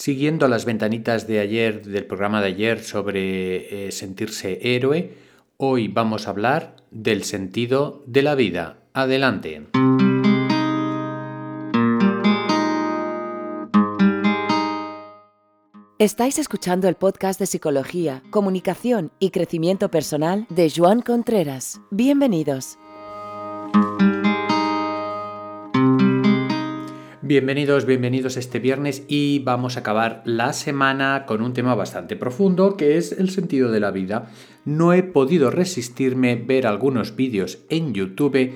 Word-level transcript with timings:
Siguiendo 0.00 0.48
las 0.48 0.64
ventanitas 0.64 1.26
de 1.26 1.40
ayer, 1.40 1.84
del 1.84 2.06
programa 2.06 2.40
de 2.40 2.46
ayer 2.46 2.82
sobre 2.82 3.88
eh, 3.88 3.92
sentirse 3.92 4.58
héroe, 4.62 5.14
hoy 5.58 5.88
vamos 5.88 6.26
a 6.26 6.30
hablar 6.30 6.76
del 6.90 7.22
sentido 7.22 8.02
de 8.06 8.22
la 8.22 8.34
vida. 8.34 8.78
Adelante. 8.94 9.66
Estáis 15.98 16.38
escuchando 16.38 16.88
el 16.88 16.94
podcast 16.94 17.38
de 17.38 17.44
Psicología, 17.44 18.22
Comunicación 18.30 19.12
y 19.18 19.32
Crecimiento 19.32 19.90
Personal 19.90 20.46
de 20.48 20.72
Joan 20.74 21.02
Contreras. 21.02 21.78
Bienvenidos. 21.90 22.78
Bienvenidos, 27.30 27.86
bienvenidos 27.86 28.36
este 28.36 28.58
viernes 28.58 29.04
y 29.06 29.38
vamos 29.38 29.76
a 29.76 29.80
acabar 29.80 30.20
la 30.24 30.52
semana 30.52 31.26
con 31.28 31.42
un 31.42 31.52
tema 31.52 31.76
bastante 31.76 32.16
profundo 32.16 32.76
que 32.76 32.96
es 32.96 33.12
el 33.12 33.30
sentido 33.30 33.70
de 33.70 33.78
la 33.78 33.92
vida. 33.92 34.32
No 34.64 34.92
he 34.92 35.04
podido 35.04 35.52
resistirme 35.52 36.34
ver 36.34 36.66
algunos 36.66 37.14
vídeos 37.14 37.60
en 37.68 37.94
YouTube 37.94 38.54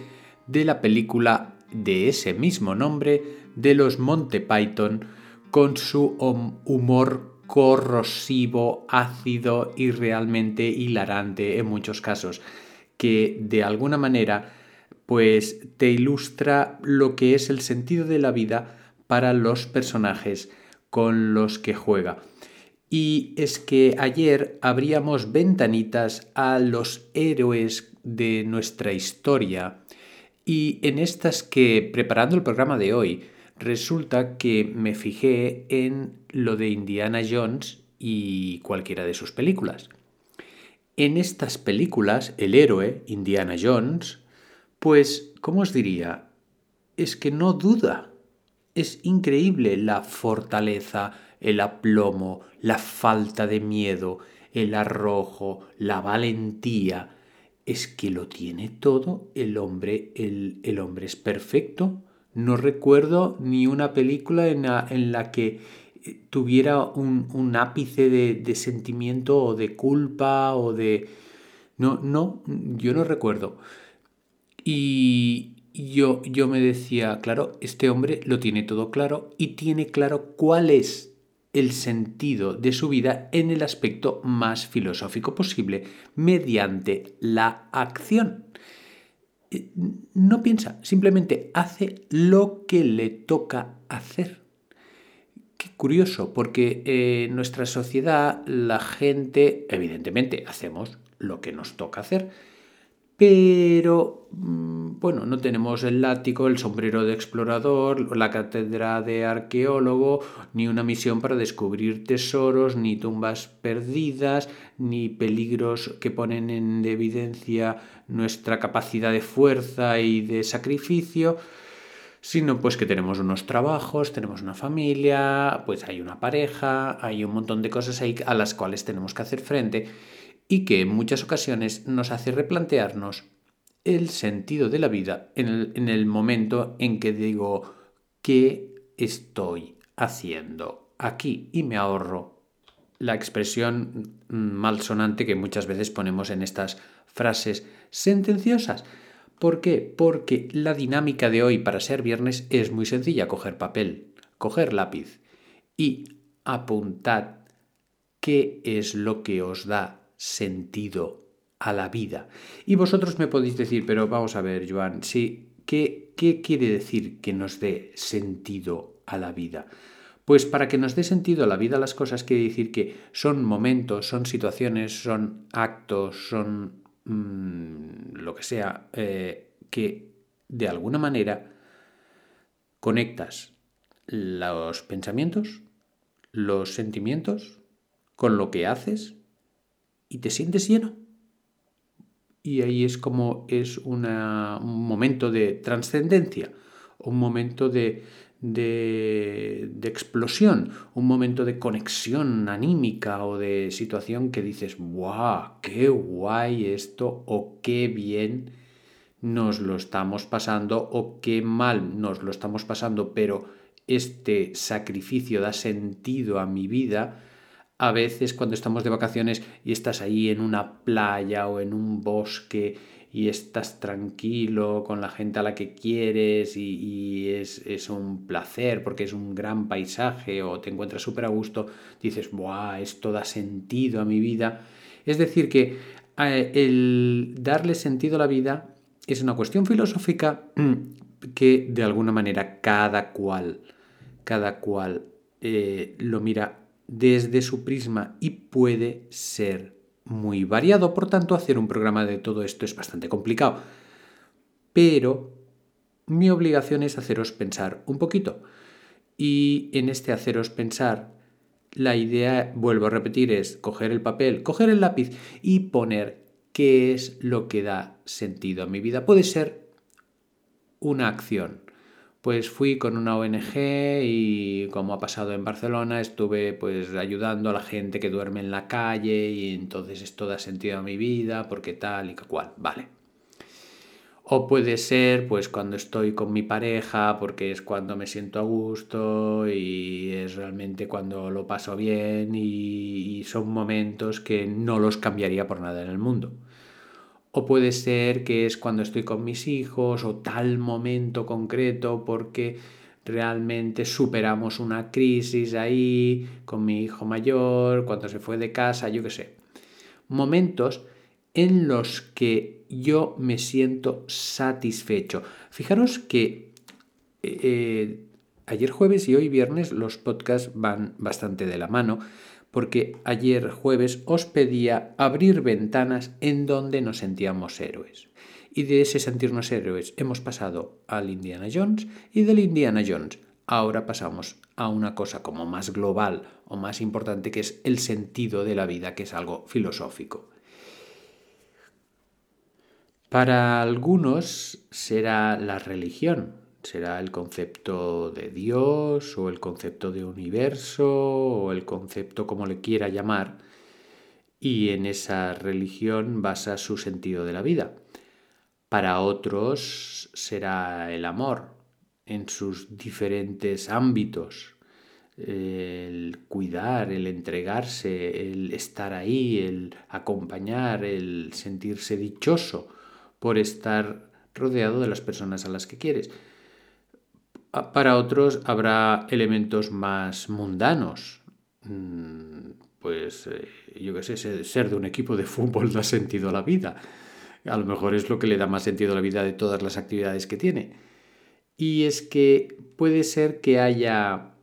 de 0.49 0.65
la 0.65 0.81
película 0.81 1.55
de 1.71 2.09
ese 2.09 2.35
mismo 2.35 2.75
nombre 2.75 3.23
de 3.55 3.75
los 3.75 4.01
Monty 4.01 4.41
Python 4.41 5.05
con 5.53 5.77
su 5.77 6.17
humor 6.65 7.43
corrosivo, 7.47 8.87
ácido 8.89 9.73
y 9.77 9.93
realmente 9.93 10.65
hilarante 10.65 11.59
en 11.59 11.67
muchos 11.67 12.01
casos, 12.01 12.43
que 12.97 13.39
de 13.41 13.63
alguna 13.63 13.99
manera 13.99 14.64
pues 15.07 15.61
te 15.77 15.91
ilustra 15.91 16.79
lo 16.83 17.17
que 17.17 17.35
es 17.35 17.51
el 17.51 17.61
sentido 17.61 18.07
de 18.07 18.19
la 18.19 18.33
vida 18.33 18.79
para 19.07 19.33
los 19.33 19.67
personajes 19.67 20.51
con 20.91 21.35
los 21.35 21.59
que 21.59 21.75
juega. 21.75 22.23
Y 22.89 23.35
es 23.37 23.59
que 23.59 23.97
ayer 23.99 24.59
abríamos 24.63 25.33
ventanitas 25.33 26.31
a 26.35 26.59
los 26.59 27.09
héroes 27.15 27.93
de 28.03 28.45
nuestra 28.45 28.93
historia 28.93 29.79
y 30.45 30.79
en 30.83 30.99
estas 30.99 31.43
que, 31.43 31.89
preparando 31.93 32.37
el 32.37 32.43
programa 32.43 32.79
de 32.79 32.93
hoy, 32.93 33.25
resulta 33.59 34.37
que 34.37 34.65
me 34.65 34.95
fijé 34.95 35.67
en 35.69 36.19
lo 36.29 36.57
de 36.57 36.69
Indiana 36.69 37.23
Jones 37.29 37.83
y 37.99 38.59
cualquiera 38.61 39.05
de 39.05 39.15
sus 39.15 39.33
películas. 39.33 39.89
En 40.97 41.17
estas 41.17 41.59
películas, 41.59 42.35
el 42.37 42.55
héroe, 42.55 43.03
Indiana 43.07 43.57
Jones, 43.61 44.21
pues, 44.85 45.33
¿cómo 45.41 45.63
os 45.63 45.73
diría? 45.73 46.29
Es 46.99 47.17
que 47.17 47.31
no 47.31 47.55
duda. 47.55 48.11
Es 48.75 49.01
increíble 49.03 49.79
la 49.79 50.03
fortaleza, 50.03 51.15
el 51.41 51.61
aplomo, 51.61 52.43
la 52.61 52.77
falta 52.77 53.47
de 53.47 53.61
miedo, 53.61 54.19
el 54.53 54.75
arrojo, 54.75 55.61
la 55.79 56.03
valentía. 56.03 57.17
Es 57.65 57.89
que 57.89 58.11
lo 58.11 58.29
tiene 58.29 58.69
todo 58.69 59.31
el 59.35 59.57
hombre, 59.57 60.13
el, 60.17 60.79
hombre 60.79 61.07
es 61.07 61.17
perfecto. 61.17 62.03
No 62.35 62.59
recuerdo 62.59 63.39
ni 63.41 63.67
una 63.67 63.95
película 63.95 64.49
en 64.49 65.13
la, 65.13 65.31
que 65.31 65.61
eh, 66.05 66.21
tuviera 66.29 66.85
un, 66.85 67.57
ápice 67.57 68.11
de, 68.11 68.55
sentimiento 68.55 69.43
o 69.43 69.55
de 69.55 69.77
culpa 69.77 70.55
o 70.55 70.75
de... 70.75 71.09
No, 71.79 72.01
no, 72.03 72.43
yo 72.47 72.93
no 72.93 73.03
recuerdo. 73.03 73.57
Y 74.65 75.55
yo, 75.75 76.23
yo 76.23 76.49
me 76.49 76.61
decía, 76.61 77.19
claro, 77.21 77.53
este 77.61 77.91
hombre 77.91 78.21
lo 78.25 78.39
tiene 78.39 78.63
todo 78.63 78.91
claro 78.91 79.31
y 79.37 79.49
tiene 79.49 79.87
claro 79.89 80.35
cuál 80.37 80.71
es 80.71 81.15
el 81.53 81.73
sentido 81.73 82.55
de 82.55 82.73
su 82.73 82.89
vida 82.89 83.29
en 83.33 83.51
el 83.51 83.63
aspecto 83.63 84.21
más 84.25 84.67
filosófico 84.67 85.35
posible, 85.35 85.85
mediante 86.17 87.17
la 87.21 87.69
acción. 87.73 88.47
Eh, 89.51 89.71
no 90.15 90.43
piensa, 90.43 90.81
simplemente 90.83 91.51
hace 91.55 92.07
lo 92.11 92.67
que 92.67 92.83
le 92.83 93.11
toca 93.11 93.77
hacer. 93.89 94.43
Qué 95.57 95.71
curioso, 95.77 96.35
porque 96.35 96.83
en 96.85 96.85
eh, 96.87 97.29
nuestra 97.33 97.67
sociedad 97.67 98.45
la 98.47 98.81
gente, 98.81 99.67
evidentemente, 99.71 100.45
hacemos 100.49 100.99
lo 101.19 101.41
que 101.41 101.53
nos 101.53 101.77
toca 101.77 102.01
hacer 102.01 102.31
pero 103.17 104.29
mm, 104.33 104.99
bueno, 104.99 105.27
no 105.27 105.39
tenemos 105.39 105.85
el 105.85 106.01
látigo, 106.01 106.47
el 106.47 106.59
sombrero 106.59 107.05
de 107.05 107.13
explorador, 107.13 108.17
la 108.17 108.31
cátedra 108.31 109.03
de 109.03 109.25
arqueólogo, 109.25 110.21
ni 110.53 110.67
una 110.67 110.83
misión 110.83 111.21
para 111.21 111.37
descubrir 111.37 112.05
tesoros, 112.05 112.77
ni 112.77 112.97
tumbas 112.97 113.47
perdidas, 113.47 114.49
ni 114.79 115.09
peligros 115.09 115.95
que 116.01 116.11
ponen 116.11 116.51
en 116.51 116.85
evidencia 116.85 117.83
nuestra 118.09 118.59
capacidad 118.59 119.13
de 119.13 119.21
fuerza 119.21 120.01
y 120.01 120.21
de 120.21 120.43
sacrificio, 120.43 121.37
sino 122.21 122.59
pues 122.59 122.77
que 122.77 122.87
tenemos 122.87 123.19
unos 123.19 123.47
trabajos, 123.47 124.13
tenemos 124.13 124.43
una 124.43 124.55
familia, 124.55 125.63
pues 125.67 125.85
hay 125.85 126.01
una 126.01 126.19
pareja, 126.19 126.99
hay 127.05 127.23
un 127.23 127.35
montón 127.35 127.63
de 127.63 127.71
cosas 127.71 128.01
ahí 128.01 128.17
a 128.27 128.35
las 128.35 128.55
cuales 128.55 128.85
tenemos 128.85 129.15
que 129.15 129.23
hacer 129.23 129.41
frente 129.41 129.89
y 130.49 130.65
que 130.65 130.81
en 130.81 130.89
muchas 130.89 131.23
ocasiones 131.23 131.87
nos 131.87 132.11
hace 132.11 132.33
replantearnos 132.33 133.25
el 133.85 134.09
sentido 134.09 134.69
de 134.69 134.79
la 134.79 134.89
vida 134.89 135.31
en 135.37 135.89
el, 135.89 136.07
momento 136.07 136.75
en 136.79 137.01
que 137.01 137.13
digo 137.13 137.75
qué 138.23 138.75
estoy 138.97 139.77
haciendo 139.97 140.95
aquí 140.99 141.51
y 141.53 141.63
me 141.63 141.77
ahorro 141.77 142.43
la 142.99 143.15
expresión 143.15 144.21
malsonante 144.29 145.27
que 145.27 145.35
muchas 145.35 145.67
veces 145.67 145.91
ponemos 145.91 146.31
en 146.31 146.43
estas 146.43 146.79
frases 147.07 147.67
sentenciosas. 147.91 148.85
¿Por 149.39 149.61
qué? 149.61 149.93
Porque 149.97 150.49
la 150.53 150.73
dinámica 150.73 151.29
de 151.29 151.43
hoy 151.43 151.59
para 151.59 151.81
ser 151.81 152.03
viernes 152.03 152.47
es 152.51 152.71
muy 152.71 152.87
sencilla. 152.87 153.29
Coger 153.29 153.59
papel, 153.59 154.15
coger 154.39 154.73
lápiz 154.73 155.21
y 155.77 156.05
apuntad 156.45 157.41
qué 158.21 158.63
es 158.65 158.95
lo 158.95 159.23
que 159.23 159.43
os 159.43 159.67
da 159.67 160.04
sentido 160.25 161.29
a 161.59 161.73
la 161.75 161.91
vida. 161.91 162.29
Y 162.65 162.77
vosotros 162.77 163.19
me 163.19 163.27
podéis 163.27 163.59
decir, 163.59 163.85
pero 163.85 164.09
vamos 164.09 164.37
a 164.37 164.43
ver, 164.43 164.71
Joan, 164.71 165.03
sí, 165.03 165.53
¿qué, 165.67 166.15
¿qué 166.17 166.41
quiere 166.41 166.71
decir 166.71 167.21
que 167.21 167.35
nos 167.35 167.61
dé 167.61 167.93
sentido 167.95 169.03
a 169.05 169.19
la 169.19 169.33
vida? 169.33 169.67
Pues 170.25 170.47
para 170.47 170.67
que 170.67 170.79
nos 170.79 170.97
dé 170.97 171.05
sentido 171.05 171.45
a 171.45 171.47
la 171.47 171.59
vida 171.59 171.79
las 171.79 171.95
cosas 171.95 172.25
quiere 172.25 172.45
decir 172.45 172.73
que 172.73 172.97
son 173.13 173.45
momentos, 173.45 174.09
son 174.09 174.25
situaciones, 174.25 175.03
son 175.03 175.47
actos, 175.53 176.29
son 176.29 176.83
mm, 177.05 178.15
lo 178.15 178.35
que 178.35 178.43
sea, 178.43 178.89
eh, 178.95 179.53
que 179.69 180.11
de 180.49 180.69
alguna 180.69 180.99
manera 180.99 181.53
conectas 182.81 183.53
los 184.07 184.83
pensamientos, 184.83 185.61
los 186.33 186.75
sentimientos 186.75 187.61
con 188.17 188.39
lo 188.39 188.51
que 188.51 188.67
haces 188.67 189.17
y 190.09 190.19
te 190.19 190.31
sientes 190.31 190.69
lleno. 190.69 190.97
Y 192.43 192.63
ahí 192.63 192.85
es 192.85 192.99
como 192.99 193.47
es 193.49 193.79
un 193.79 194.03
momento 194.03 195.31
de 195.31 195.53
trascendencia, 195.55 196.53
un 196.99 197.17
momento 197.17 197.71
de, 197.71 198.05
de, 198.43 199.89
explosión, 199.89 200.71
un 200.95 201.07
momento 201.07 201.47
de 201.47 201.59
conexión 201.59 202.49
anímica 202.51 203.25
o 203.25 203.39
de 203.39 203.71
situación 203.71 204.31
que 204.31 204.43
dices, 204.43 204.77
¡guau! 204.79 205.61
¡Qué 205.63 205.89
guay 205.89 206.67
esto! 206.67 207.25
o 207.27 207.61
qué 207.63 207.89
bien 207.89 208.51
nos 209.23 209.61
lo 209.61 209.77
estamos 209.77 210.27
pasando 210.27 210.77
o 210.93 211.21
qué 211.23 211.41
mal 211.41 211.99
nos 211.99 212.23
lo 212.23 212.31
estamos 212.31 212.67
pasando, 212.67 213.15
pero 213.15 213.47
este 213.87 214.55
sacrificio 214.55 215.41
da 215.41 215.55
sentido 215.55 216.39
a 216.39 216.45
mi 216.47 216.69
vida 216.69 217.23
a 217.89 217.93
veces 217.93 218.35
cuando 218.35 218.55
estamos 218.55 218.85
de 218.85 218.91
vacaciones 218.91 219.43
y 219.65 219.73
estás 219.73 220.01
ahí 220.01 220.31
en 220.31 220.41
una 220.41 220.81
playa 220.85 221.49
o 221.49 221.61
en 221.61 221.75
un 221.75 222.03
bosque 222.03 222.77
y 223.13 223.29
estás 223.29 223.79
tranquilo 223.79 224.83
con 224.85 225.01
la 225.01 225.09
gente 225.09 225.39
a 225.39 225.43
la 225.43 225.55
que 225.55 225.73
quieres 225.73 226.57
y, 226.57 227.29
es, 227.31 227.89
un 227.89 228.27
placer 228.27 228.83
porque 228.83 229.05
es 229.05 229.13
un 229.13 229.35
gran 229.35 229.69
paisaje 229.69 230.43
o 230.43 230.61
te 230.61 230.71
encuentras 230.71 231.03
súper 231.03 231.25
a 231.27 231.29
gusto, 231.29 231.67
dices, 232.03 232.31
¡buah! 232.33 232.81
Esto 232.81 233.13
da 233.13 233.25
sentido 233.25 234.01
a 234.01 234.05
mi 234.05 234.19
vida. 234.19 234.63
Es 235.07 235.19
decir, 235.19 235.49
que 235.49 235.79
eh, 236.19 236.53
el 236.55 237.35
darle 237.39 237.77
sentido 237.77 238.17
a 238.17 238.19
la 238.19 238.27
vida 238.27 238.75
es 239.07 239.23
una 239.23 239.35
cuestión 239.35 239.65
filosófica 239.65 240.47
que 241.35 241.69
de 241.71 241.83
alguna 241.85 242.11
manera 242.11 242.61
cada 242.61 243.13
cual, 243.13 243.61
cada 244.25 244.59
cual 244.59 245.03
eh, 245.41 245.95
lo 245.99 246.21
mira 246.21 246.64
desde 246.87 247.43
su 247.43 247.65
prisma 247.65 248.17
y 248.21 248.31
puede 248.31 249.07
ser 249.11 249.77
muy 250.05 250.45
variado. 250.45 250.95
Por 250.95 251.09
tanto, 251.09 251.35
hacer 251.35 251.59
un 251.59 251.69
programa 251.69 252.05
de 252.07 252.19
todo 252.19 252.43
esto 252.43 252.65
es 252.65 252.77
bastante 252.77 253.09
complicado. 253.09 253.61
Pero 254.73 255.33
mi 256.07 256.31
obligación 256.31 256.83
es 256.83 256.99
haceros 256.99 257.33
pensar 257.33 257.83
un 257.87 257.99
poquito. 257.99 258.43
Y 259.17 259.71
en 259.73 259.89
este 259.89 260.13
haceros 260.13 260.51
pensar, 260.51 261.13
la 261.73 261.97
idea, 261.97 262.53
vuelvo 262.55 262.87
a 262.87 262.91
repetir, 262.91 263.33
es 263.33 263.57
coger 263.57 263.91
el 263.91 264.01
papel, 264.01 264.43
coger 264.43 264.71
el 264.71 264.81
lápiz 264.81 265.11
y 265.43 265.61
poner 265.61 266.25
qué 266.53 266.93
es 266.93 267.19
lo 267.21 267.49
que 267.49 267.63
da 267.63 267.99
sentido 268.05 268.63
a 268.63 268.67
mi 268.67 268.81
vida. 268.81 269.07
Puede 269.07 269.23
ser 269.23 269.69
una 270.81 271.09
acción. 271.09 271.64
Pues 272.25 272.49
fui 272.49 272.79
con 272.79 272.97
una 272.97 273.19
ONG 273.19 274.01
y 274.03 274.69
como 274.69 274.95
ha 274.95 274.99
pasado 274.99 275.35
en 275.35 275.45
Barcelona, 275.45 276.01
estuve 276.01 276.55
pues 276.55 276.95
ayudando 276.95 277.51
a 277.51 277.53
la 277.53 277.61
gente 277.61 278.01
que 278.01 278.09
duerme 278.09 278.41
en 278.41 278.51
la 278.51 278.67
calle 278.67 279.29
y 279.29 279.55
entonces 279.55 280.01
esto 280.01 280.27
da 280.27 280.39
sentido 280.39 280.79
a 280.79 280.83
mi 280.83 280.97
vida 280.97 281.47
porque 281.51 281.75
tal 281.75 282.11
y 282.11 282.15
cual. 282.15 282.53
Vale. 282.57 282.89
O 284.23 284.47
puede 284.47 284.79
ser 284.79 285.29
pues 285.29 285.51
cuando 285.51 285.77
estoy 285.77 286.15
con 286.15 286.33
mi 286.33 286.43
pareja 286.43 287.19
porque 287.21 287.51
es 287.51 287.61
cuando 287.61 287.95
me 287.95 288.07
siento 288.07 288.39
a 288.39 288.43
gusto 288.43 289.47
y 289.47 290.13
es 290.13 290.35
realmente 290.35 290.89
cuando 290.89 291.31
lo 291.31 291.47
paso 291.47 291.77
bien 291.77 292.35
y, 292.35 293.23
son 293.25 293.51
momentos 293.51 294.21
que 294.21 294.47
no 294.47 294.79
los 294.79 294.97
cambiaría 294.97 295.47
por 295.47 295.61
nada 295.61 295.83
en 295.83 295.91
el 295.91 295.99
mundo. 295.99 296.33
O 297.37 297.45
puede 297.47 297.73
ser 297.73 298.23
que 298.23 298.47
es 298.47 298.57
cuando 298.57 298.85
estoy 298.85 299.03
con 299.03 299.25
mis 299.25 299.49
hijos 299.49 300.05
o 300.05 300.15
tal 300.15 300.57
momento 300.57 301.27
concreto 301.27 302.05
porque 302.05 302.59
realmente 303.05 303.85
superamos 303.85 304.61
una 304.61 304.93
crisis 304.93 305.55
ahí 305.55 306.29
con 306.45 306.65
mi 306.65 306.85
hijo 306.85 307.05
mayor, 307.05 307.87
cuando 307.87 308.09
se 308.09 308.21
fue 308.21 308.39
de 308.39 308.53
casa, 308.53 308.89
yo 308.89 309.03
qué 309.03 309.11
sé. 309.11 309.31
Momentos 310.07 310.83
en 311.35 311.67
los 311.67 312.03
que 312.03 312.63
yo 312.71 313.17
me 313.19 313.39
siento 313.39 314.05
satisfecho. 314.07 315.25
Fijaros 315.51 315.99
que 315.99 316.53
eh, 317.25 317.41
eh, 317.43 318.05
ayer 318.47 318.71
jueves 318.71 319.09
y 319.09 319.17
hoy 319.17 319.29
viernes 319.29 319.73
los 319.73 319.99
podcasts 319.99 320.53
van 320.55 320.95
bastante 320.99 321.47
de 321.47 321.59
la 321.59 321.67
mano, 321.67 321.99
porque 322.55 322.97
ayer 323.03 323.51
jueves 323.51 324.05
os 324.07 324.27
pedía 324.27 324.95
abrir 324.97 325.41
ventanas 325.41 326.13
en 326.21 326.47
donde 326.47 326.83
nos 326.83 326.99
sentíamos 326.99 327.61
héroes. 327.61 328.07
Y 328.53 328.63
de 328.63 328.81
ese 328.81 329.01
sentirnos 329.01 329.51
héroes 329.51 329.93
hemos 329.97 330.21
pasado 330.21 330.79
al 330.87 331.11
Indiana 331.11 331.49
Jones 331.53 331.89
y 332.13 332.23
del 332.23 332.39
Indiana 332.39 332.85
Jones 332.87 333.19
ahora 333.49 333.87
pasamos 333.87 334.37
a 334.55 334.69
una 334.69 334.95
cosa 334.95 335.21
como 335.21 335.47
más 335.47 335.73
global 335.73 336.29
o 336.45 336.57
más 336.57 336.81
importante 336.81 337.33
que 337.33 337.41
es 337.41 337.61
el 337.65 337.81
sentido 337.81 338.45
de 338.45 338.55
la 338.55 338.67
vida, 338.67 338.95
que 338.95 339.03
es 339.03 339.15
algo 339.15 339.45
filosófico. 339.49 340.31
Para 343.09 343.63
algunos 343.63 344.65
será 344.71 345.37
la 345.41 345.59
religión, 345.59 346.44
será 346.65 346.99
el 346.99 347.11
concepto 347.11 348.11
de 348.11 348.31
Dios 348.31 349.17
o 349.19 349.29
el 349.29 349.39
concepto 349.39 349.93
de 349.93 350.05
universo 350.05 350.89
o 350.89 351.53
el 351.53 351.65
concepto 351.65 352.27
como 352.27 352.47
le 352.47 352.61
quiera 352.61 352.89
llamar, 352.89 353.39
y 354.41 354.71
en 354.71 354.87
esa 354.87 355.35
religión 355.35 356.23
basa 356.23 356.57
su 356.57 356.77
sentido 356.77 357.25
de 357.25 357.33
la 357.33 357.43
vida. 357.43 357.75
Para 358.69 359.01
otros 359.01 360.11
será 360.15 360.93
el 360.93 361.05
amor 361.05 361.55
en 362.07 362.29
sus 362.29 362.77
diferentes 362.77 363.71
ámbitos, 363.71 364.57
el 365.17 366.19
cuidar, 366.29 366.93
el 366.93 367.07
entregarse, 367.07 368.31
el 368.31 368.53
estar 368.53 368.93
ahí, 368.93 369.39
el 369.39 369.75
acompañar, 369.89 370.85
el 370.85 371.33
sentirse 371.33 371.97
dichoso 371.97 372.69
por 373.19 373.39
estar 373.39 374.11
rodeado 374.35 374.81
de 374.81 374.89
las 374.89 375.01
personas 375.01 375.45
a 375.45 375.49
las 375.49 375.67
que 375.67 375.79
quieres. 375.79 376.11
Para 377.73 377.97
otros 377.97 378.41
habrá 378.45 379.07
elementos 379.11 379.71
más 379.71 380.29
mundanos. 380.29 381.23
Mm, 381.63 382.51
pues 382.81 383.29
eh, 383.29 383.47
yo 383.81 383.95
qué 383.95 384.03
sé, 384.03 384.45
ser 384.45 384.71
de 384.71 384.77
un 384.77 384.85
equipo 384.85 385.17
de 385.17 385.25
fútbol 385.25 385.73
da 385.73 385.83
sentido 385.83 386.29
a 386.29 386.33
la 386.33 386.43
vida. 386.43 386.77
A 387.47 387.57
lo 387.57 387.65
mejor 387.65 387.95
es 387.95 388.11
lo 388.11 388.19
que 388.19 388.27
le 388.27 388.37
da 388.37 388.47
más 388.47 388.65
sentido 388.65 388.93
a 388.93 388.95
la 388.95 389.01
vida 389.01 389.23
de 389.23 389.33
todas 389.33 389.63
las 389.63 389.77
actividades 389.77 390.27
que 390.27 390.37
tiene. 390.37 390.73
Y 391.57 391.85
es 391.85 392.03
que 392.03 392.57
puede 392.77 393.05
ser 393.05 393.41
que 393.41 393.61
haya 393.61 394.35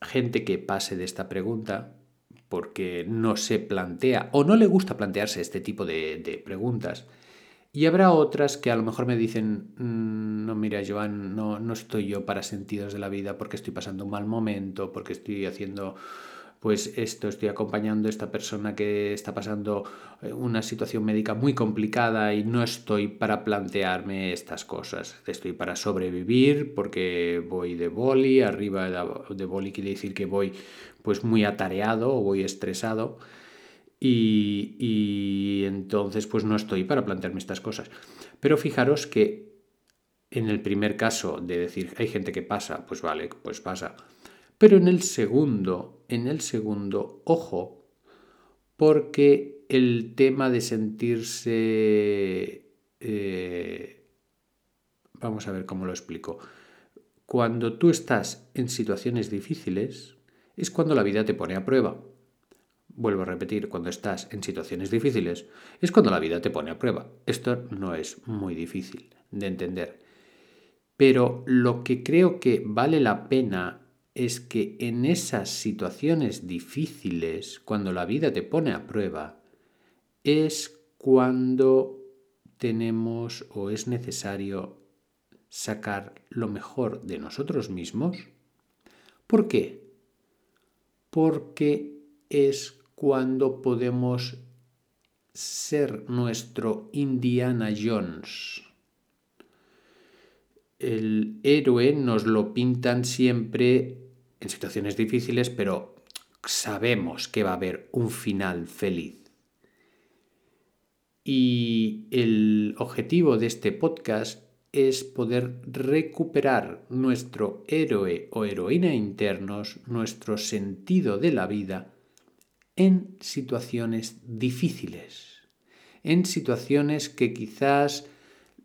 gente 0.00 0.44
que 0.44 0.58
pase 0.58 0.96
de 0.96 1.04
esta 1.04 1.28
pregunta 1.28 1.96
porque 2.48 3.04
no 3.06 3.36
se 3.36 3.58
plantea 3.58 4.30
o 4.32 4.44
no 4.44 4.56
le 4.56 4.66
gusta 4.66 4.96
plantearse 4.96 5.42
este 5.42 5.60
tipo 5.60 5.84
de, 5.84 6.22
de 6.24 6.38
preguntas 6.38 7.06
y 7.72 7.86
habrá 7.86 8.10
otras 8.12 8.56
que 8.56 8.70
a 8.70 8.76
lo 8.76 8.82
mejor 8.82 9.06
me 9.06 9.16
dicen, 9.16 9.72
mm, 9.76 10.46
no, 10.46 10.54
mira, 10.54 10.82
Joan, 10.86 11.36
no, 11.36 11.60
no 11.60 11.72
estoy 11.72 12.06
yo 12.06 12.26
para 12.26 12.42
sentidos 12.42 12.92
de 12.92 12.98
la 12.98 13.08
vida 13.08 13.38
porque 13.38 13.56
estoy 13.56 13.72
pasando 13.72 14.04
un 14.04 14.10
mal 14.10 14.26
momento, 14.26 14.92
porque 14.92 15.12
estoy 15.12 15.46
haciendo 15.46 15.94
pues 16.60 16.92
esto, 16.98 17.28
estoy 17.28 17.48
acompañando 17.48 18.06
a 18.06 18.10
esta 18.10 18.30
persona 18.30 18.74
que 18.74 19.14
está 19.14 19.32
pasando 19.34 19.84
eh, 20.20 20.32
una 20.32 20.60
situación 20.62 21.04
médica 21.04 21.32
muy 21.34 21.54
complicada 21.54 22.34
y 22.34 22.44
no 22.44 22.62
estoy 22.62 23.08
para 23.08 23.44
plantearme 23.44 24.32
estas 24.34 24.66
cosas. 24.66 25.16
Estoy 25.26 25.52
para 25.54 25.74
sobrevivir 25.74 26.74
porque 26.74 27.42
voy 27.48 27.76
de 27.76 27.88
boli, 27.88 28.42
arriba 28.42 28.90
de 29.30 29.44
boli 29.46 29.72
quiere 29.72 29.90
decir 29.90 30.12
que 30.12 30.26
voy 30.26 30.52
pues 31.02 31.24
muy 31.24 31.44
atareado 31.44 32.14
o 32.14 32.20
voy 32.20 32.42
estresado 32.42 33.18
y, 34.00 35.64
entonces 35.66 36.26
pues 36.26 36.44
no 36.44 36.56
estoy 36.56 36.84
para 36.84 37.04
plantearme 37.04 37.38
estas 37.38 37.60
cosas. 37.60 37.90
Pero 38.40 38.56
fijaros 38.56 39.06
que 39.06 39.50
en 40.30 40.48
el 40.48 40.62
primer 40.62 40.96
caso 40.96 41.38
de 41.40 41.58
decir 41.58 41.92
hay 41.98 42.08
gente 42.08 42.32
que 42.32 42.42
pasa, 42.42 42.86
pues 42.86 43.02
vale, 43.02 43.28
pues 43.28 43.60
pasa. 43.60 43.96
Pero 44.56 44.78
en 44.78 44.88
el 44.88 45.02
segundo, 45.02 46.04
en 46.08 46.26
el 46.28 46.40
segundo, 46.40 47.22
ojo, 47.24 47.86
porque 48.76 49.66
el 49.68 50.14
tema 50.14 50.50
de 50.50 50.60
sentirse... 50.62 51.52
Eh, 53.00 54.06
vamos 55.14 55.46
a 55.46 55.52
ver 55.52 55.66
cómo 55.66 55.84
lo 55.84 55.92
explico. 55.92 56.38
Cuando 57.26 57.78
tú 57.78 57.90
estás 57.90 58.50
en 58.54 58.68
situaciones 58.68 59.30
difíciles, 59.30 60.16
es 60.56 60.70
cuando 60.70 60.94
la 60.94 61.02
vida 61.02 61.24
te 61.24 61.34
pone 61.34 61.54
a 61.56 61.64
prueba 61.64 62.02
vuelvo 62.96 63.22
a 63.22 63.26
repetir, 63.26 63.68
cuando 63.68 63.90
estás 63.90 64.28
en 64.30 64.42
situaciones 64.42 64.90
difíciles, 64.90 65.46
es 65.80 65.92
cuando 65.92 66.10
la 66.10 66.18
vida 66.18 66.40
te 66.40 66.50
pone 66.50 66.70
a 66.70 66.78
prueba. 66.78 67.10
Esto 67.26 67.66
no 67.70 67.94
es 67.94 68.26
muy 68.26 68.54
difícil 68.54 69.10
de 69.30 69.46
entender. 69.46 69.98
Pero 70.96 71.44
lo 71.46 71.82
que 71.82 72.02
creo 72.02 72.40
que 72.40 72.62
vale 72.64 73.00
la 73.00 73.28
pena 73.28 73.80
es 74.14 74.40
que 74.40 74.76
en 74.80 75.06
esas 75.06 75.48
situaciones 75.48 76.46
difíciles, 76.46 77.60
cuando 77.60 77.92
la 77.92 78.04
vida 78.04 78.32
te 78.32 78.42
pone 78.42 78.72
a 78.72 78.86
prueba, 78.86 79.40
es 80.24 80.80
cuando 80.98 81.98
tenemos 82.58 83.46
o 83.50 83.70
es 83.70 83.86
necesario 83.86 84.76
sacar 85.48 86.14
lo 86.28 86.48
mejor 86.48 87.02
de 87.02 87.18
nosotros 87.18 87.70
mismos. 87.70 88.18
¿Por 89.26 89.48
qué? 89.48 89.90
Porque 91.08 92.00
es 92.28 92.79
cuando 93.00 93.62
podemos 93.62 94.36
ser 95.32 96.04
nuestro 96.10 96.90
Indiana 96.92 97.70
Jones. 97.74 98.60
El 100.78 101.40
héroe 101.42 101.94
nos 101.94 102.26
lo 102.26 102.52
pintan 102.52 103.06
siempre 103.06 103.96
en 104.38 104.50
situaciones 104.50 104.98
difíciles, 104.98 105.48
pero 105.48 105.94
sabemos 106.44 107.26
que 107.26 107.42
va 107.42 107.52
a 107.52 107.54
haber 107.54 107.88
un 107.92 108.10
final 108.10 108.66
feliz. 108.66 109.32
Y 111.24 112.06
el 112.10 112.74
objetivo 112.76 113.38
de 113.38 113.46
este 113.46 113.72
podcast 113.72 114.44
es 114.72 115.04
poder 115.04 115.62
recuperar 115.64 116.84
nuestro 116.90 117.64
héroe 117.66 118.28
o 118.30 118.44
heroína 118.44 118.92
internos, 118.92 119.80
nuestro 119.86 120.36
sentido 120.36 121.16
de 121.16 121.32
la 121.32 121.46
vida, 121.46 121.94
en 122.80 123.14
situaciones 123.20 124.16
difíciles, 124.26 125.42
en 126.02 126.24
situaciones 126.24 127.10
que 127.10 127.34
quizás 127.34 128.06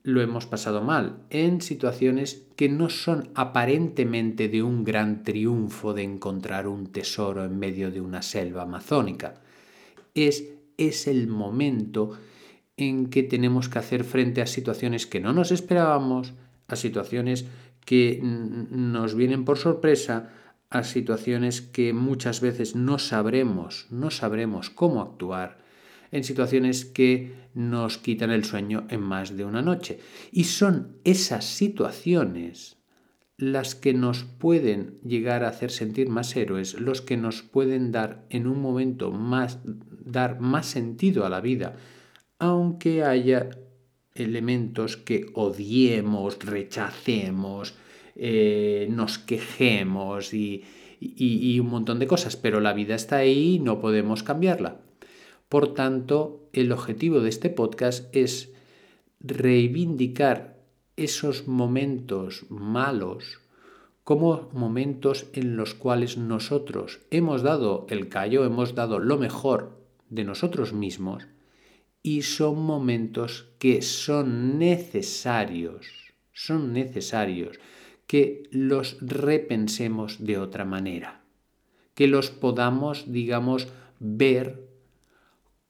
lo 0.03 0.21
hemos 0.21 0.45
pasado 0.45 0.81
mal, 0.81 1.17
en 1.31 1.59
situaciones 1.59 2.47
que 2.55 2.69
no 2.69 2.89
son 2.89 3.27
aparentemente 3.35 4.47
de 4.47 4.63
un 4.63 4.85
gran 4.85 5.23
triunfo 5.23 5.93
de 5.93 6.03
encontrar 6.03 6.65
un 6.65 6.93
tesoro 6.93 7.43
en 7.43 7.59
medio 7.59 7.91
de 7.91 7.99
una 7.99 8.21
selva 8.21 8.61
amazónica. 8.61 9.41
Es, 10.13 10.45
es 10.77 11.07
el 11.07 11.27
momento 11.27 12.17
en 12.77 13.09
que 13.09 13.21
tenemos 13.21 13.67
que 13.67 13.79
hacer 13.79 14.05
frente 14.05 14.41
a 14.41 14.47
situaciones 14.47 15.05
que 15.07 15.19
no 15.19 15.33
nos 15.33 15.51
esperábamos, 15.51 16.31
a 16.69 16.77
situaciones 16.77 17.47
que 17.83 18.21
nos 18.23 19.13
vienen 19.13 19.43
por 19.43 19.57
sorpresa, 19.57 20.29
a 20.69 20.83
situaciones 20.83 21.61
que 21.61 21.93
muchas 21.93 22.41
veces 22.41 22.75
no 22.75 22.99
sabremos, 22.99 23.87
no 23.89 24.11
sabremos 24.11 24.69
cómo 24.69 25.01
actuar, 25.01 25.63
en 26.11 26.23
situaciones 26.23 26.85
que 26.85 27.33
nos 27.53 27.97
quitan 27.97 28.31
el 28.31 28.45
sueño 28.45 28.85
en 28.89 29.01
más 29.01 29.35
de 29.35 29.45
una 29.45 29.61
noche. 29.61 29.99
Y 30.31 30.45
son 30.45 30.97
esas 31.03 31.45
situaciones 31.45 32.77
las 33.37 33.75
que 33.75 33.93
nos 33.93 34.23
pueden 34.23 34.97
llegar 35.01 35.43
a 35.43 35.49
hacer 35.49 35.71
sentir 35.71 36.07
más 36.09 36.35
héroes, 36.35 36.79
los 36.79 37.01
que 37.01 37.17
nos 37.17 37.41
pueden 37.41 37.91
dar 37.91 38.25
en 38.29 38.47
un 38.47 38.61
momento 38.61 39.11
más 39.11 39.59
dar 40.05 40.39
más 40.39 40.67
sentido 40.67 41.25
a 41.25 41.29
la 41.29 41.41
vida, 41.41 41.75
aunque 42.39 43.03
haya 43.03 43.49
elementos 44.13 44.95
que 44.95 45.25
odiemos, 45.33 46.39
rechacemos, 46.39 47.75
eh, 48.15 48.87
nos 48.89 49.17
quejemos 49.19 50.33
y, 50.33 50.63
y 50.99 51.59
un 51.59 51.67
montón 51.67 51.99
de 51.99 52.07
cosas, 52.07 52.35
pero 52.35 52.59
la 52.61 52.73
vida 52.73 52.95
está 52.95 53.17
ahí 53.17 53.55
y 53.55 53.59
no 53.59 53.79
podemos 53.79 54.23
cambiarla. 54.23 54.79
Por 55.49 55.73
tanto, 55.73 56.49
el 56.53 56.71
objetivo 56.71 57.19
de 57.19 57.29
este 57.29 57.49
podcast 57.49 58.15
es 58.15 58.51
reivindicar 59.19 60.55
esos 60.97 61.47
momentos 61.47 62.45
malos 62.49 63.39
como 64.03 64.49
momentos 64.53 65.25
en 65.33 65.57
los 65.57 65.73
cuales 65.73 66.17
nosotros 66.17 67.01
hemos 67.09 67.41
dado 67.41 67.87
el 67.89 68.07
callo, 68.07 68.45
hemos 68.45 68.75
dado 68.75 68.99
lo 68.99 69.17
mejor 69.17 69.81
de 70.09 70.23
nosotros 70.23 70.73
mismos 70.73 71.27
y 72.03 72.21
son 72.21 72.61
momentos 72.61 73.47
que 73.57 73.81
son 73.81 74.59
necesarios, 74.59 75.87
son 76.33 76.71
necesarios 76.71 77.59
que 78.07 78.43
los 78.51 78.97
repensemos 79.01 80.23
de 80.23 80.37
otra 80.37 80.65
manera, 80.65 81.21
que 81.93 82.07
los 82.07 82.29
podamos, 82.29 83.11
digamos, 83.11 83.67
ver 83.99 84.67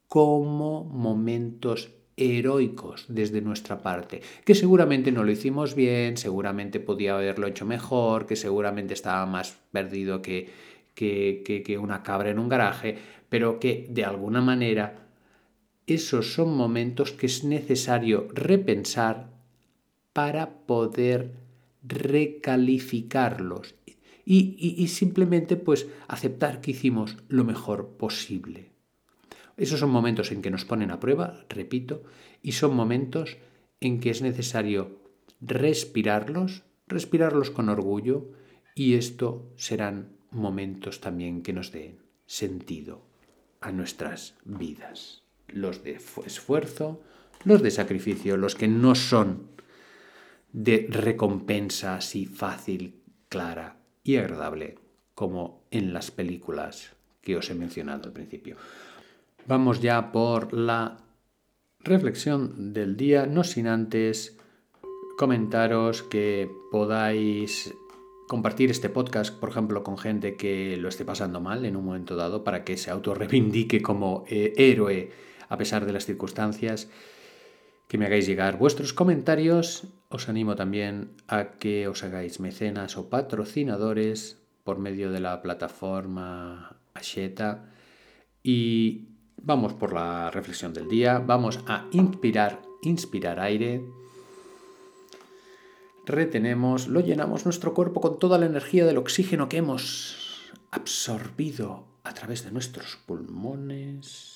como 0.08 0.84
momentos 0.84 1.92
heroicos 2.18 3.06
desde 3.10 3.42
nuestra 3.42 3.82
parte, 3.82 4.22
que 4.46 4.56
seguramente 4.56 5.12
no 5.12 5.24
lo 5.24 5.32
hicimos 5.32 5.76
bien, 5.76 6.18
seguramente 6.18 6.80
podía 6.80 7.16
haberlo 7.16 7.48
hecho 7.48 7.66
mejor, 7.66 8.26
que 8.26 8.36
seguramente 8.36 8.94
estaba 8.94 9.26
más 9.26 9.58
perdido 9.72 10.22
que, 10.22 10.50
que, 10.94 11.44
que, 11.66 11.78
una 11.78 12.04
cabra 12.04 12.30
en 12.30 12.40
un 12.40 12.50
garaje, 12.50 12.98
pero 13.28 13.60
que 13.60 13.88
de 13.90 14.06
alguna 14.06 14.42
manera 14.42 15.08
esos 15.88 16.34
son 16.34 16.56
momentos 16.56 17.12
que 17.12 17.26
es 17.26 17.44
necesario 17.44 18.28
repensar 18.34 19.28
para 20.14 20.50
poder 20.66 21.32
recalificarlos 21.88 23.76
y, 24.26 24.88
simplemente 24.88 25.56
pues 25.56 25.88
aceptar 26.08 26.62
que 26.62 26.72
hicimos 26.72 27.18
lo 27.28 27.44
mejor 27.44 27.98
posible. 27.98 28.72
Esos 29.58 29.80
son 29.80 29.92
momentos 29.92 30.32
en 30.32 30.42
que 30.42 30.52
nos 30.52 30.66
ponen 30.66 30.92
a 30.92 31.00
prueba, 31.00 31.46
repito, 31.48 32.04
y 32.42 32.54
son 32.54 32.76
momentos 32.76 33.38
en 33.80 34.00
que 34.00 34.10
es 34.10 34.22
necesario 34.22 35.00
respirarlos, 35.40 36.64
respirarlos 36.88 37.52
con 37.52 37.70
orgullo, 37.70 38.32
y 38.74 38.96
esto 38.96 39.54
serán 39.56 40.10
momentos 40.32 41.00
también 41.00 41.42
que 41.42 41.54
nos 41.54 41.72
den 41.72 42.00
sentido 42.26 43.06
a 43.62 43.72
nuestras 43.72 44.36
vidas. 44.44 45.24
Los 45.48 45.84
de 45.84 45.94
esfuerzo, 46.26 47.02
los 47.46 47.62
de 47.62 47.72
sacrificio, 47.72 48.36
los 48.36 48.56
que 48.56 48.68
no 48.68 48.96
son 48.96 49.55
de 50.56 50.88
recompensa 50.90 51.98
así 51.98 52.26
fácil, 52.26 53.02
clara 53.28 53.76
y 54.06 54.16
agradable, 54.16 54.76
como 55.14 55.66
en 55.70 55.92
las 55.92 56.12
películas 56.12 56.96
que 57.20 57.36
os 57.36 57.50
he 57.50 57.56
mencionado 57.56 58.06
al 58.06 58.14
principio. 58.14 58.56
Vamos 59.48 59.82
ya 59.82 60.14
por 60.14 60.54
la 60.54 61.04
reflexión 61.80 62.72
del 62.72 62.96
día, 62.96 63.26
no 63.26 63.44
sin 63.44 63.68
antes 63.68 64.38
comentaros 65.18 66.04
que 66.04 66.50
podáis 66.72 67.74
compartir 68.30 68.72
este 68.72 68.90
podcast, 68.90 69.38
por 69.38 69.50
ejemplo, 69.50 69.84
con 69.84 69.98
gente 69.98 70.38
que 70.38 70.78
lo 70.78 70.88
esté 70.88 71.04
pasando 71.04 71.42
mal 71.42 71.66
en 71.66 71.76
un 71.76 71.84
momento 71.84 72.16
dado 72.16 72.46
para 72.46 72.64
que 72.64 72.78
se 72.78 72.92
autorreivindique 72.92 73.82
como 73.82 74.24
eh, 74.30 74.54
héroe 74.56 75.12
a 75.50 75.58
pesar 75.58 75.86
de 75.86 75.92
las 75.92 76.06
circunstancias. 76.06 76.90
Que 77.88 77.98
me 77.98 78.06
hagáis 78.06 78.28
llegar 78.28 78.58
vuestros 78.58 78.94
comentarios. 78.94 79.84
Os 80.10 80.30
animo 80.30 80.56
también 80.56 81.12
a 81.28 81.58
que 81.60 81.88
os 81.88 82.04
hagáis 82.04 82.40
mecenas 82.40 82.98
o 82.98 83.10
patrocinadores 83.10 84.42
por 84.64 84.80
medio 84.80 85.12
de 85.12 85.20
la 85.20 85.42
plataforma 85.42 86.78
Asheta. 86.94 87.72
Y 88.44 89.16
Vamos 89.42 89.74
por 89.74 89.94
la 89.94 90.32
reflexión 90.32 90.74
del 90.74 90.88
día, 90.88 91.20
vamos 91.20 91.60
a 91.68 91.86
inspirar, 91.92 92.62
inspirar 92.82 93.40
aire. 93.40 93.84
Retenemos, 96.06 96.88
lo 96.88 97.00
llenamos 97.02 97.46
nuestro 97.46 97.74
cuerpo 97.74 98.02
con 98.02 98.18
toda 98.18 98.38
la 98.38 98.48
energía 98.48 98.86
del 98.86 98.98
oxígeno 98.98 99.48
que 99.48 99.58
hemos 99.58 100.52
absorbido 100.72 101.86
a 102.04 102.14
través 102.14 102.44
de 102.44 102.52
nuestros 102.52 102.98
pulmones. 103.06 104.35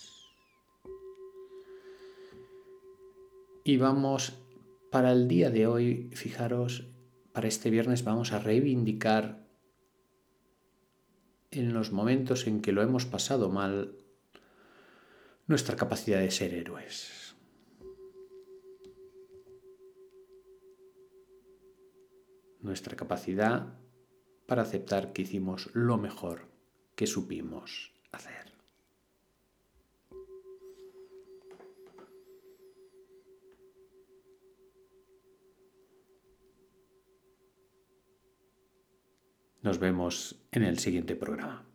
Y 3.70 3.78
vamos 3.78 4.34
para 4.90 5.12
el 5.12 5.28
día 5.28 5.52
de 5.52 5.68
hoy, 5.68 6.10
fijaros, 6.16 6.88
para 7.34 7.48
este 7.48 7.70
viernes 7.70 8.04
vamos 8.04 8.32
a 8.32 8.40
reivindicar 8.40 9.46
en 11.52 11.72
los 11.72 11.92
momentos 11.92 12.48
en 12.48 12.64
que 12.64 12.72
lo 12.72 12.82
hemos 12.82 13.06
pasado 13.06 13.52
mal 13.52 13.96
nuestra 15.46 15.76
capacidad 15.76 16.20
de 16.20 16.32
ser 16.32 16.56
héroes. 16.56 17.36
Nuestra 22.62 22.96
capacidad 22.96 23.78
para 24.48 24.64
aceptar 24.64 25.14
que 25.14 25.22
hicimos 25.22 25.70
lo 25.74 26.00
mejor 26.00 26.48
que 26.96 27.06
supimos 27.06 27.94
hacer. 28.12 28.49
Nos 39.62 39.80
vemos 39.80 40.36
en 40.52 40.64
el 40.64 40.80
siguiente 40.80 41.16
programa. 41.16 41.69